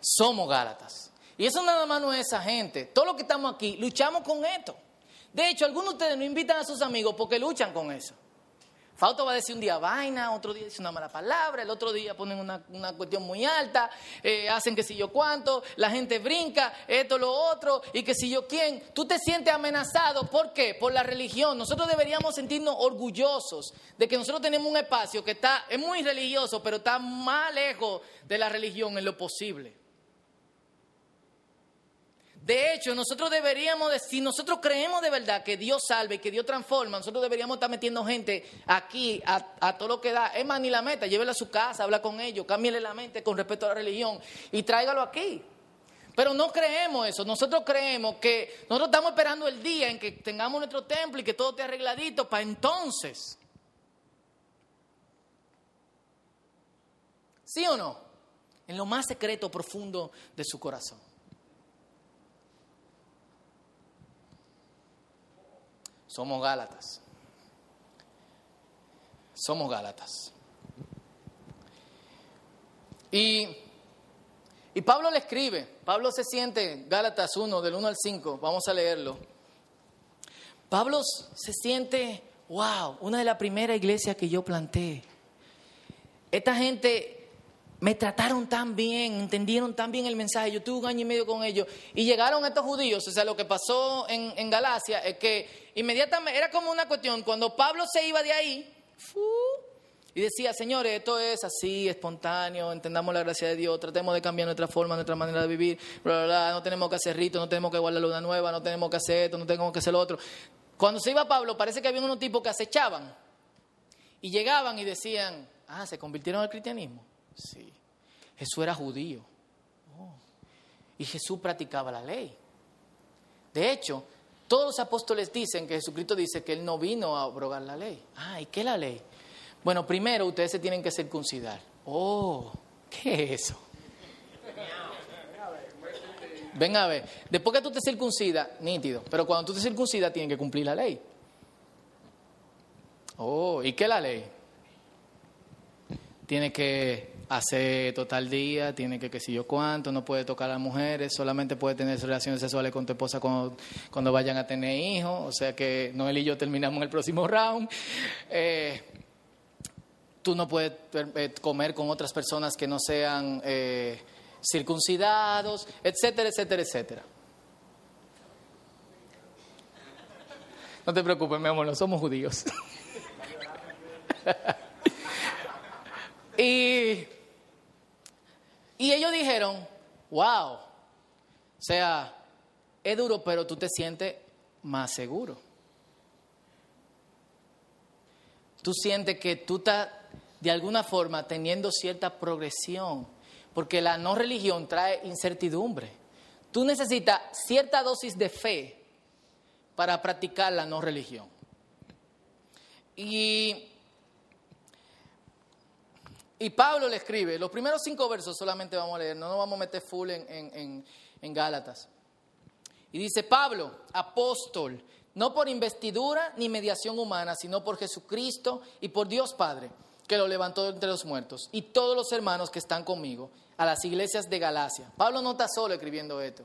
[0.00, 1.12] Somos Gálatas.
[1.38, 2.86] Y eso nada más no es esa gente.
[2.86, 4.76] Todos los que estamos aquí luchamos con esto.
[5.32, 8.14] De hecho, algunos de ustedes no invitan a sus amigos porque luchan con eso.
[8.96, 11.92] Fausto va a decir un día vaina, otro día dice una mala palabra, el otro
[11.92, 13.90] día ponen una, cuestión muy alta,
[14.22, 18.30] eh, hacen que si yo cuánto, la gente brinca, esto, lo otro, y que si
[18.30, 18.82] yo quién.
[18.94, 20.74] Tú te sientes amenazado, ¿por qué?
[20.74, 21.58] Por la religión.
[21.58, 26.62] Nosotros deberíamos sentirnos orgullosos de que nosotros tenemos un espacio que está, es muy religioso,
[26.62, 29.85] pero está más lejos de la religión en lo posible.
[32.46, 36.46] De hecho, nosotros deberíamos, si nosotros creemos de verdad que Dios salve y que Dios
[36.46, 40.28] transforma, nosotros deberíamos estar metiendo gente aquí a, todo lo que da.
[40.28, 43.24] Es más, ni la meta, llévela a su casa, habla con ellos, cámbiale la mente
[43.24, 44.20] con respecto a la religión
[44.52, 45.42] y tráigalo aquí.
[46.14, 50.60] Pero no creemos eso, nosotros creemos que nosotros estamos esperando el día en que tengamos
[50.60, 53.36] nuestro templo y que todo esté arregladito para entonces.
[57.44, 57.98] ¿Sí o no?
[58.68, 61.05] En lo más secreto, profundo de su corazón.
[66.16, 67.02] Somos Gálatas.
[69.34, 70.32] Somos Gálatas.
[73.12, 73.46] Y,
[74.72, 78.72] y Pablo le escribe, Pablo se siente, Gálatas 1, del 1 al 5, vamos a
[78.72, 79.18] leerlo.
[80.70, 85.04] Pablo se siente, wow, una de las primeras iglesias que yo planté.
[86.30, 87.15] Esta gente
[87.80, 91.26] me trataron tan bien, entendieron tan bien el mensaje, yo tuve un año y medio
[91.26, 95.70] con ellos, y llegaron estos judíos, o sea, lo que pasó en, Galacia es que
[95.74, 98.72] inmediatamente, era como una cuestión, cuando Pablo se iba de ahí,
[100.14, 104.46] y decía, señores, esto es así, espontáneo, entendamos la gracia de Dios, tratemos de cambiar
[104.46, 108.00] nuestra forma, nuestra manera de vivir, no tenemos que hacer ritos, no tenemos que guardar
[108.00, 110.18] luna nueva, no tenemos que hacer esto, no tenemos que hacer lo otro.
[110.78, 113.14] Cuando se iba Pablo, parece que había unos tipos que acechaban,
[114.22, 117.04] y llegaban y decían, ah, se convirtieron al cristianismo.
[117.36, 117.72] Sí.
[118.36, 119.20] Jesús era judío.
[119.98, 120.12] Oh.
[120.98, 122.34] Y Jesús practicaba la ley.
[123.52, 124.04] De hecho,
[124.48, 128.02] todos los apóstoles dicen que Jesucristo dice que Él no vino a abrogar la ley.
[128.16, 129.00] Ah, ¿y qué es la ley?
[129.64, 131.60] Bueno, primero ustedes se tienen que circuncidar.
[131.86, 132.52] Oh,
[132.90, 133.58] ¿qué es eso?
[136.54, 140.30] Ven a ver, después que tú te circuncidas, nítido, pero cuando tú te circuncidas tienes
[140.30, 140.98] que cumplir la ley.
[143.18, 144.24] Oh, ¿y qué es la ley?
[146.26, 150.58] Tiene que hace total día, tiene que qué sé yo cuánto, no puede tocar a
[150.58, 153.56] mujeres, solamente puede tener relaciones sexuales con tu esposa cuando,
[153.90, 157.68] cuando vayan a tener hijos, o sea que Noel y yo terminamos el próximo round.
[158.30, 158.82] Eh,
[160.22, 164.00] tú no puedes eh, comer con otras personas que no sean eh,
[164.42, 167.02] circuncidados, etcétera, etcétera, etcétera.
[170.86, 172.44] No te preocupes, mi amor, no somos judíos.
[176.38, 177.15] y
[178.78, 179.66] y ellos dijeron,
[180.10, 180.60] wow, o
[181.58, 182.14] sea,
[182.84, 184.16] es duro, pero tú te sientes
[184.62, 185.38] más seguro.
[188.62, 189.88] Tú sientes que tú estás
[190.40, 193.06] de alguna forma teniendo cierta progresión,
[193.54, 195.90] porque la no religión trae incertidumbre.
[196.52, 198.82] Tú necesitas cierta dosis de fe
[199.74, 201.28] para practicar la no religión.
[202.96, 203.68] Y
[206.38, 209.56] y Pablo le escribe, los primeros cinco versos solamente vamos a leer, no nos vamos
[209.56, 210.84] a meter full en,
[211.22, 211.88] en, Gálatas.
[212.92, 214.82] Y dice, Pablo, apóstol,
[215.14, 219.70] no por investidura ni mediación humana, sino por Jesucristo y por Dios Padre,
[220.06, 223.84] que lo levantó entre los muertos, y todos los hermanos que están conmigo, a las
[223.84, 224.92] iglesias de Galacia.
[224.96, 226.44] Pablo no está solo escribiendo esto.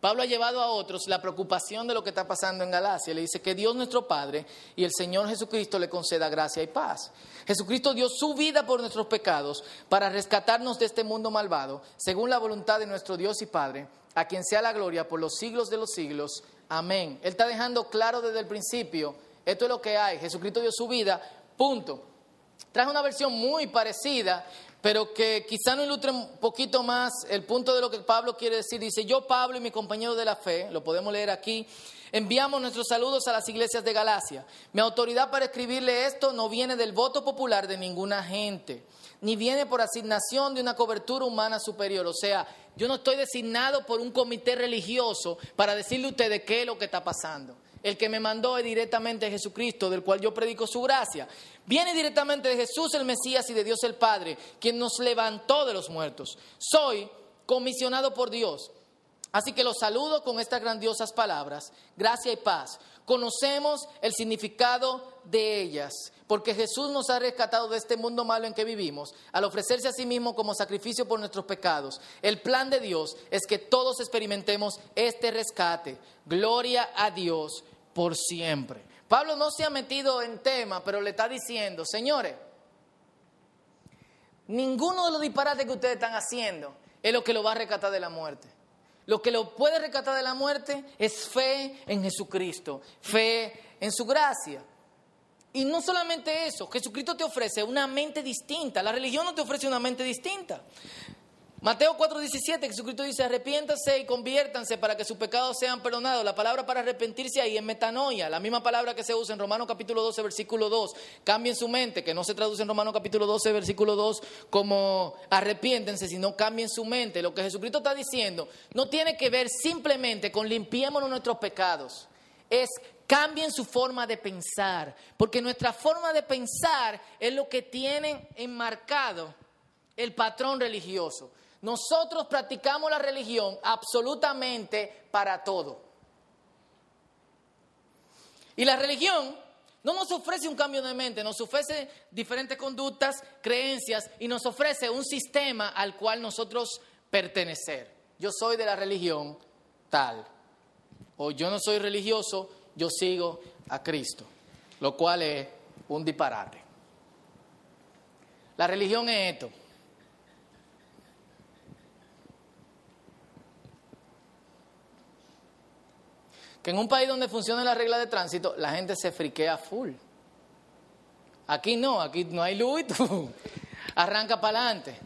[0.00, 3.12] Pablo ha llevado a otros la preocupación de lo que está pasando en Galacia.
[3.12, 7.10] Le dice que Dios nuestro Padre y el Señor Jesucristo le conceda gracia y paz.
[7.46, 12.38] Jesucristo dio su vida por nuestros pecados para rescatarnos de este mundo malvado, según la
[12.38, 15.78] voluntad de nuestro Dios y Padre, a quien sea la gloria por los siglos de
[15.78, 16.44] los siglos.
[16.68, 17.18] Amén.
[17.22, 20.18] Él está dejando claro desde el principio, esto es lo que hay.
[20.18, 21.20] Jesucristo dio su vida,
[21.56, 22.04] punto.
[22.70, 24.46] Traje una versión muy parecida
[24.80, 28.56] pero que quizá no ilustre un poquito más el punto de lo que Pablo quiere
[28.56, 28.80] decir.
[28.80, 31.66] Dice, yo Pablo y mi compañero de la fe, lo podemos leer aquí,
[32.12, 34.46] enviamos nuestros saludos a las iglesias de Galacia.
[34.72, 38.84] Mi autoridad para escribirle esto no viene del voto popular de ninguna gente,
[39.20, 42.06] ni viene por asignación de una cobertura humana superior.
[42.06, 46.60] O sea, yo no estoy designado por un comité religioso para decirle a ustedes qué
[46.60, 47.56] es lo que está pasando.
[47.88, 51.26] El que me mandó es directamente Jesucristo, del cual yo predico su gracia.
[51.66, 55.74] Viene directamente de Jesús el Mesías y de Dios el Padre, quien nos levantó de
[55.74, 56.38] los muertos.
[56.58, 57.08] Soy
[57.46, 58.70] comisionado por Dios.
[59.32, 62.78] Así que los saludo con estas grandiosas palabras, gracia y paz.
[63.04, 65.92] Conocemos el significado de ellas,
[66.26, 69.92] porque Jesús nos ha rescatado de este mundo malo en que vivimos, al ofrecerse a
[69.92, 72.00] sí mismo como sacrificio por nuestros pecados.
[72.22, 75.98] El plan de Dios es que todos experimentemos este rescate.
[76.26, 77.64] Gloria a Dios
[77.98, 78.80] por siempre.
[79.08, 82.32] Pablo no se ha metido en tema, pero le está diciendo, señores,
[84.46, 87.90] ninguno de los disparates que ustedes están haciendo es lo que lo va a rescatar
[87.90, 88.46] de la muerte.
[89.06, 94.04] Lo que lo puede rescatar de la muerte es fe en Jesucristo, fe en su
[94.04, 94.62] gracia.
[95.52, 99.66] Y no solamente eso, Jesucristo te ofrece una mente distinta, la religión no te ofrece
[99.66, 100.62] una mente distinta.
[101.60, 106.24] Mateo 4:17, Jesucristo dice, arrepiéntanse y conviértanse para que sus pecados sean perdonados.
[106.24, 109.66] La palabra para arrepentirse ahí es metanoia, la misma palabra que se usa en Romanos
[109.66, 110.92] capítulo 12, versículo 2.
[111.24, 116.06] Cambien su mente, que no se traduce en Romanos capítulo 12, versículo 2 como arrepiéntense,
[116.06, 117.22] sino cambien su mente.
[117.22, 122.06] Lo que Jesucristo está diciendo no tiene que ver simplemente con limpiémonos nuestros pecados.
[122.48, 122.68] Es
[123.08, 129.34] cambien su forma de pensar, porque nuestra forma de pensar es lo que tiene enmarcado
[129.96, 131.32] el patrón religioso.
[131.62, 135.80] Nosotros practicamos la religión absolutamente para todo.
[138.56, 139.36] Y la religión
[139.82, 144.90] no nos ofrece un cambio de mente, nos ofrece diferentes conductas, creencias y nos ofrece
[144.90, 147.90] un sistema al cual nosotros pertenecer.
[148.18, 149.38] Yo soy de la religión
[149.88, 150.26] tal.
[151.16, 154.24] O yo no soy religioso, yo sigo a Cristo.
[154.80, 155.48] Lo cual es
[155.88, 156.62] un disparate.
[158.56, 159.50] La religión es esto.
[166.70, 169.92] En un país donde funciona la regla de tránsito, la gente se friquea full.
[171.46, 173.30] Aquí no, aquí no hay luz y tú
[173.94, 174.98] arranca para adelante.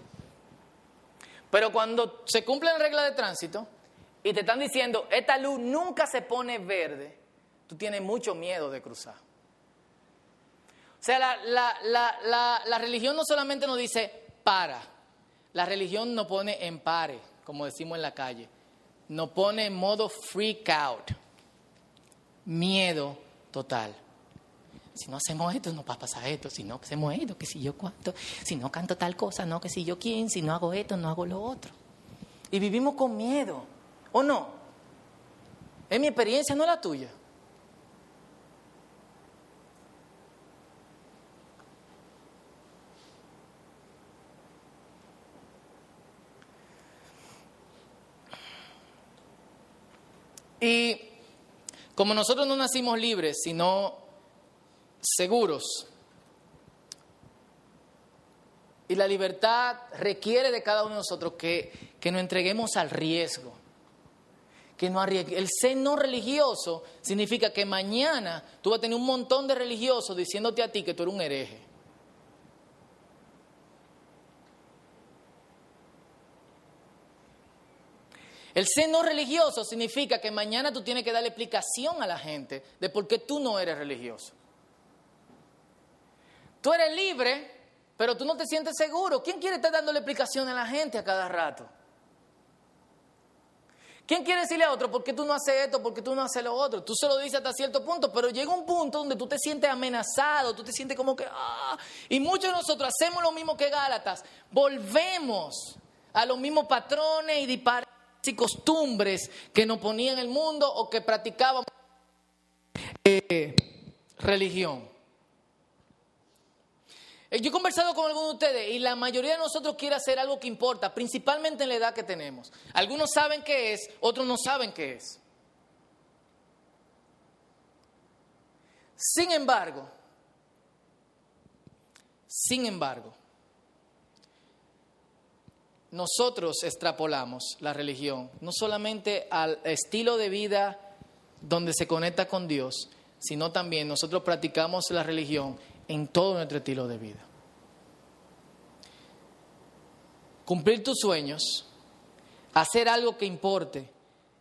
[1.50, 3.66] Pero cuando se cumple la regla de tránsito
[4.24, 7.16] y te están diciendo, esta luz nunca se pone verde,
[7.68, 9.14] tú tienes mucho miedo de cruzar.
[9.14, 14.80] O sea, la, la religión no solamente nos dice para,
[15.52, 18.48] la religión nos pone en pare, como decimos en la calle,
[19.08, 21.21] nos pone en modo freak out
[22.44, 23.18] miedo
[23.50, 23.94] total.
[24.94, 26.50] Si no hacemos esto, no va a pasar esto.
[26.50, 28.14] Si no hacemos esto, que si yo cuánto.
[28.44, 30.28] Si no canto tal cosa, no, que si yo quién.
[30.28, 31.72] Si no hago esto, no hago lo otro.
[32.50, 33.64] Y vivimos con miedo.
[34.12, 34.48] ¿O no?
[35.88, 37.08] Es mi experiencia, no la tuya.
[50.62, 51.01] Y
[52.02, 53.96] como nosotros no nacimos libres, sino
[55.00, 55.86] seguros,
[58.88, 63.52] y la libertad requiere de cada uno de nosotros que, que nos entreguemos al riesgo.
[64.76, 69.46] Que no El ser no religioso significa que mañana tú vas a tener un montón
[69.46, 71.60] de religiosos diciéndote a ti que tú eres un hereje.
[78.54, 82.62] El ser no religioso significa que mañana tú tienes que darle explicación a la gente
[82.78, 84.32] de por qué tú no eres religioso.
[86.60, 87.50] Tú eres libre,
[87.96, 89.22] pero tú no te sientes seguro.
[89.22, 91.66] ¿Quién quiere estar dándole explicación a la gente a cada rato?
[94.06, 96.22] ¿Quién quiere decirle a otro por qué tú no haces esto, por qué tú no
[96.22, 96.82] haces lo otro?
[96.82, 99.70] Tú se lo dices hasta cierto punto, pero llega un punto donde tú te sientes
[99.70, 101.24] amenazado, tú te sientes como que...
[101.30, 101.78] ¡ah!
[102.08, 105.76] Y muchos de nosotros hacemos lo mismo que Gálatas, volvemos
[106.12, 107.91] a los mismos patrones y disparos
[108.24, 111.66] y costumbres que nos ponían en el mundo o que practicábamos
[113.04, 113.56] eh,
[114.18, 114.88] religión.
[117.30, 120.20] Eh, Yo he conversado con algunos de ustedes y la mayoría de nosotros quiere hacer
[120.20, 122.52] algo que importa, principalmente en la edad que tenemos.
[122.74, 125.18] Algunos saben qué es, otros no saben qué es.
[128.94, 129.90] Sin embargo,
[132.28, 133.12] sin embargo,
[135.92, 140.96] nosotros extrapolamos la religión no solamente al estilo de vida
[141.40, 142.88] donde se conecta con Dios,
[143.18, 145.56] sino también nosotros practicamos la religión
[145.88, 147.20] en todo nuestro estilo de vida.
[150.44, 151.66] Cumplir tus sueños,
[152.54, 153.88] hacer algo que importe,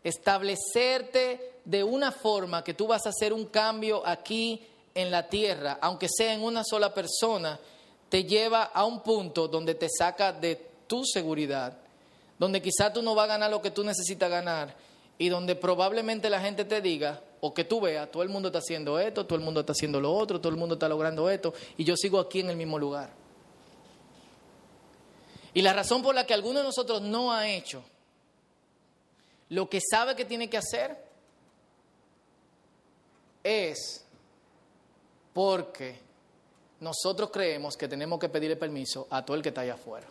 [0.04, 5.80] establecerte de una forma que tú vas a hacer un cambio aquí en la tierra,
[5.82, 7.60] aunque sea en una sola persona,
[8.10, 11.78] te lleva a un punto donde te saca de tu seguridad,
[12.38, 14.76] donde quizá tú no vas a ganar lo que tú necesitas ganar
[15.18, 18.60] y donde probablemente la gente te diga o que tú veas, todo el mundo está
[18.60, 21.54] haciendo esto, todo el mundo está haciendo lo otro, todo el mundo está logrando esto
[21.78, 23.10] y yo sigo aquí en el mismo lugar.
[25.54, 27.82] Y la razón por la que alguno de nosotros no ha hecho
[29.48, 30.98] lo que sabe que tiene que hacer
[33.46, 34.04] es
[35.34, 35.98] porque
[36.82, 40.08] nosotros creemos que tenemos que pedirle permiso a todo el que está allá afuera.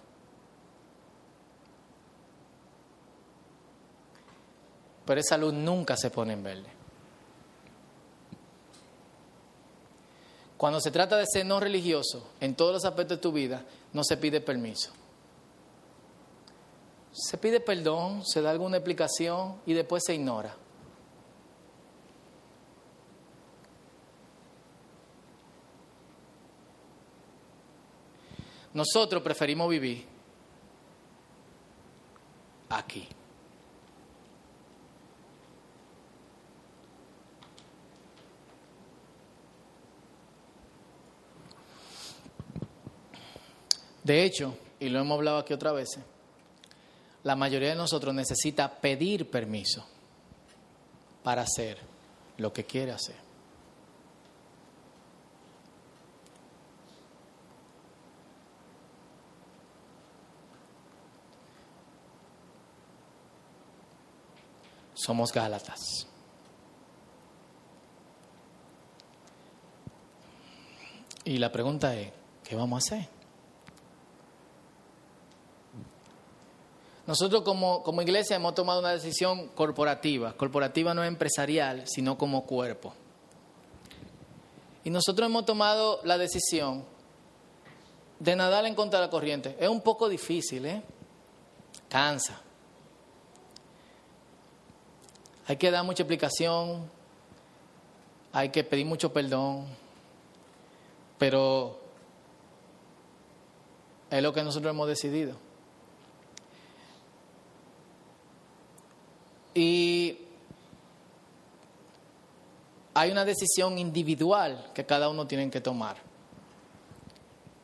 [5.10, 6.68] Pero esa luz nunca se pone en verde.
[10.56, 14.04] Cuando se trata de ser no religioso en todos los aspectos de tu vida, no
[14.04, 14.92] se pide permiso.
[17.10, 20.54] Se pide perdón, se da alguna explicación y después se ignora.
[28.74, 30.06] Nosotros preferimos vivir
[32.68, 33.08] aquí.
[44.02, 45.88] De hecho, y lo hemos hablado aquí otra vez,
[47.22, 49.86] la mayoría de nosotros necesita pedir permiso
[51.22, 51.78] para hacer
[52.38, 53.16] lo que quiere hacer.
[64.94, 66.06] Somos Gálatas.
[71.24, 72.12] Y la pregunta es,
[72.44, 73.19] ¿qué vamos a hacer?
[77.10, 80.32] Nosotros como, como iglesia hemos tomado una decisión corporativa.
[80.34, 82.94] Corporativa no es empresarial, sino como cuerpo.
[84.84, 86.84] Y nosotros hemos tomado la decisión
[88.20, 89.56] de nadar en contra de la corriente.
[89.58, 90.84] Es un poco difícil, ¿eh?
[91.88, 92.40] Cansa.
[95.48, 96.88] Hay que dar mucha explicación,
[98.30, 99.66] hay que pedir mucho perdón,
[101.18, 101.76] pero
[104.10, 105.49] es lo que nosotros hemos decidido.
[109.54, 110.18] Y
[112.94, 115.96] hay una decisión individual que cada uno tiene que tomar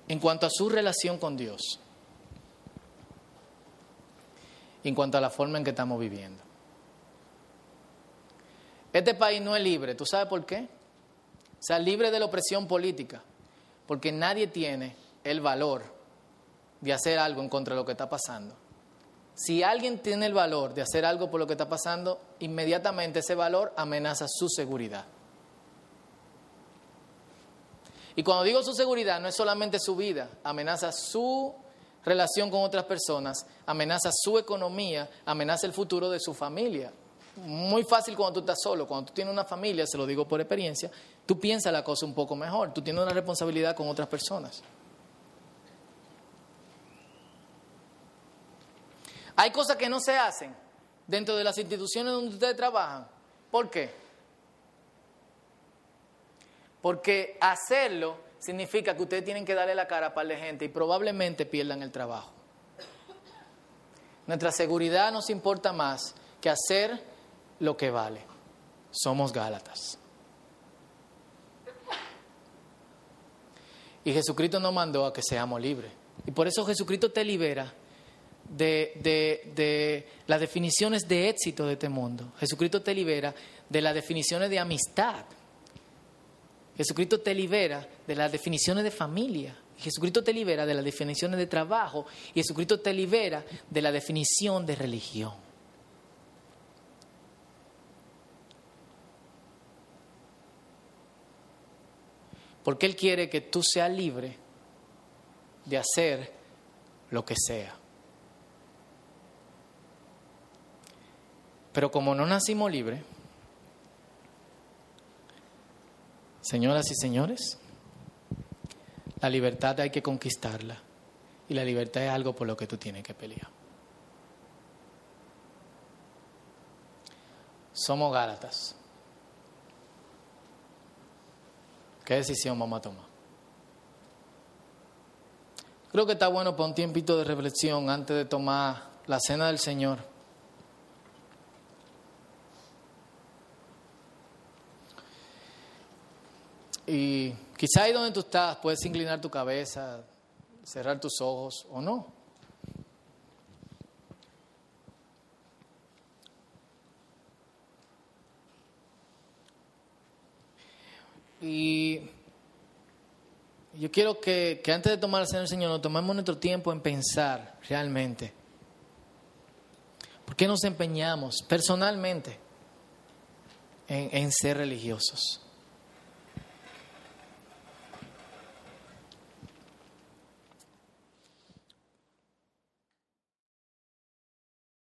[0.09, 1.81] en cuanto a su relación con Dios,
[4.85, 6.43] en cuanto a la forma en que estamos viviendo.
[8.93, 10.69] Este país no es libre, ¿tú sabes por qué?
[11.59, 13.23] O sea, libre de la opresión política,
[13.87, 15.83] porque nadie tiene el valor
[16.81, 18.55] de hacer algo en contra de lo que está pasando.
[19.37, 23.35] Si alguien tiene el valor de hacer algo por lo que está pasando, inmediatamente ese
[23.35, 25.05] valor amenaza su seguridad.
[28.17, 31.55] Y cuando digo su seguridad, no es solamente su vida, amenaza su
[32.03, 36.91] relación con otras personas, amenaza su economía, amenaza el futuro de su familia.
[37.37, 40.41] Muy fácil cuando tú estás solo, cuando tú tienes una familia, se lo digo por
[40.41, 40.91] experiencia,
[41.27, 44.63] tú piensas la cosa un poco mejor, tú tienes una responsabilidad con otras personas.
[49.37, 50.55] Hay cosas que no se hacen
[51.07, 53.07] dentro de las instituciones donde ustedes trabajan.
[53.51, 53.91] ¿Por qué?
[56.81, 60.69] Porque hacerlo significa que ustedes tienen que darle la cara a par de gente y
[60.69, 62.31] probablemente pierdan el trabajo.
[64.27, 67.01] Nuestra seguridad nos importa más que hacer
[67.61, 68.23] lo que vale.
[68.91, 69.99] Somos Gálatas.
[74.05, 75.93] Y Jesucristo nos mandó a que seamos libres.
[76.25, 77.73] Y por eso Jesucristo te libera
[78.49, 82.33] de, de, de, las definiciones de éxito de este mundo.
[82.39, 83.35] Jesucristo te libera
[83.69, 85.25] de las definiciones de amistad.
[86.77, 89.57] Jesucristo te libera de las definiciones de familia.
[89.79, 92.07] Jesucristo te libera de las definiciones de trabajo.
[92.35, 95.35] Y Jesucristo te libera de la definición de religión.
[102.63, 104.37] Porque Él quiere que tú seas libre
[105.67, 106.33] de hacer
[107.11, 107.77] lo que sea.
[111.77, 113.03] Pero como no nacimos libres,
[116.41, 117.59] señoras y señores,
[119.21, 120.79] la libertad hay que conquistarla.
[121.51, 123.51] Y la libertad es algo por lo que tú tienes que pelear.
[127.75, 128.75] Somos Gálatas.
[132.07, 133.05] ¿Qué decisión vamos a tomar?
[135.93, 139.59] Creo que está bueno para un tiempito de reflexión antes de tomar la cena del
[139.59, 140.16] Señor.
[146.87, 150.05] Y quizá ahí donde tú estás puedes inclinar tu cabeza,
[150.63, 152.15] cerrar tus ojos o no.
[161.41, 162.01] Y
[163.75, 166.81] yo quiero que, que antes de tomar el Señor, Señor, nos tomemos nuestro tiempo en
[166.81, 168.33] pensar realmente.
[170.25, 172.39] ¿Por qué nos empeñamos personalmente
[173.87, 175.46] en, en ser religiosos?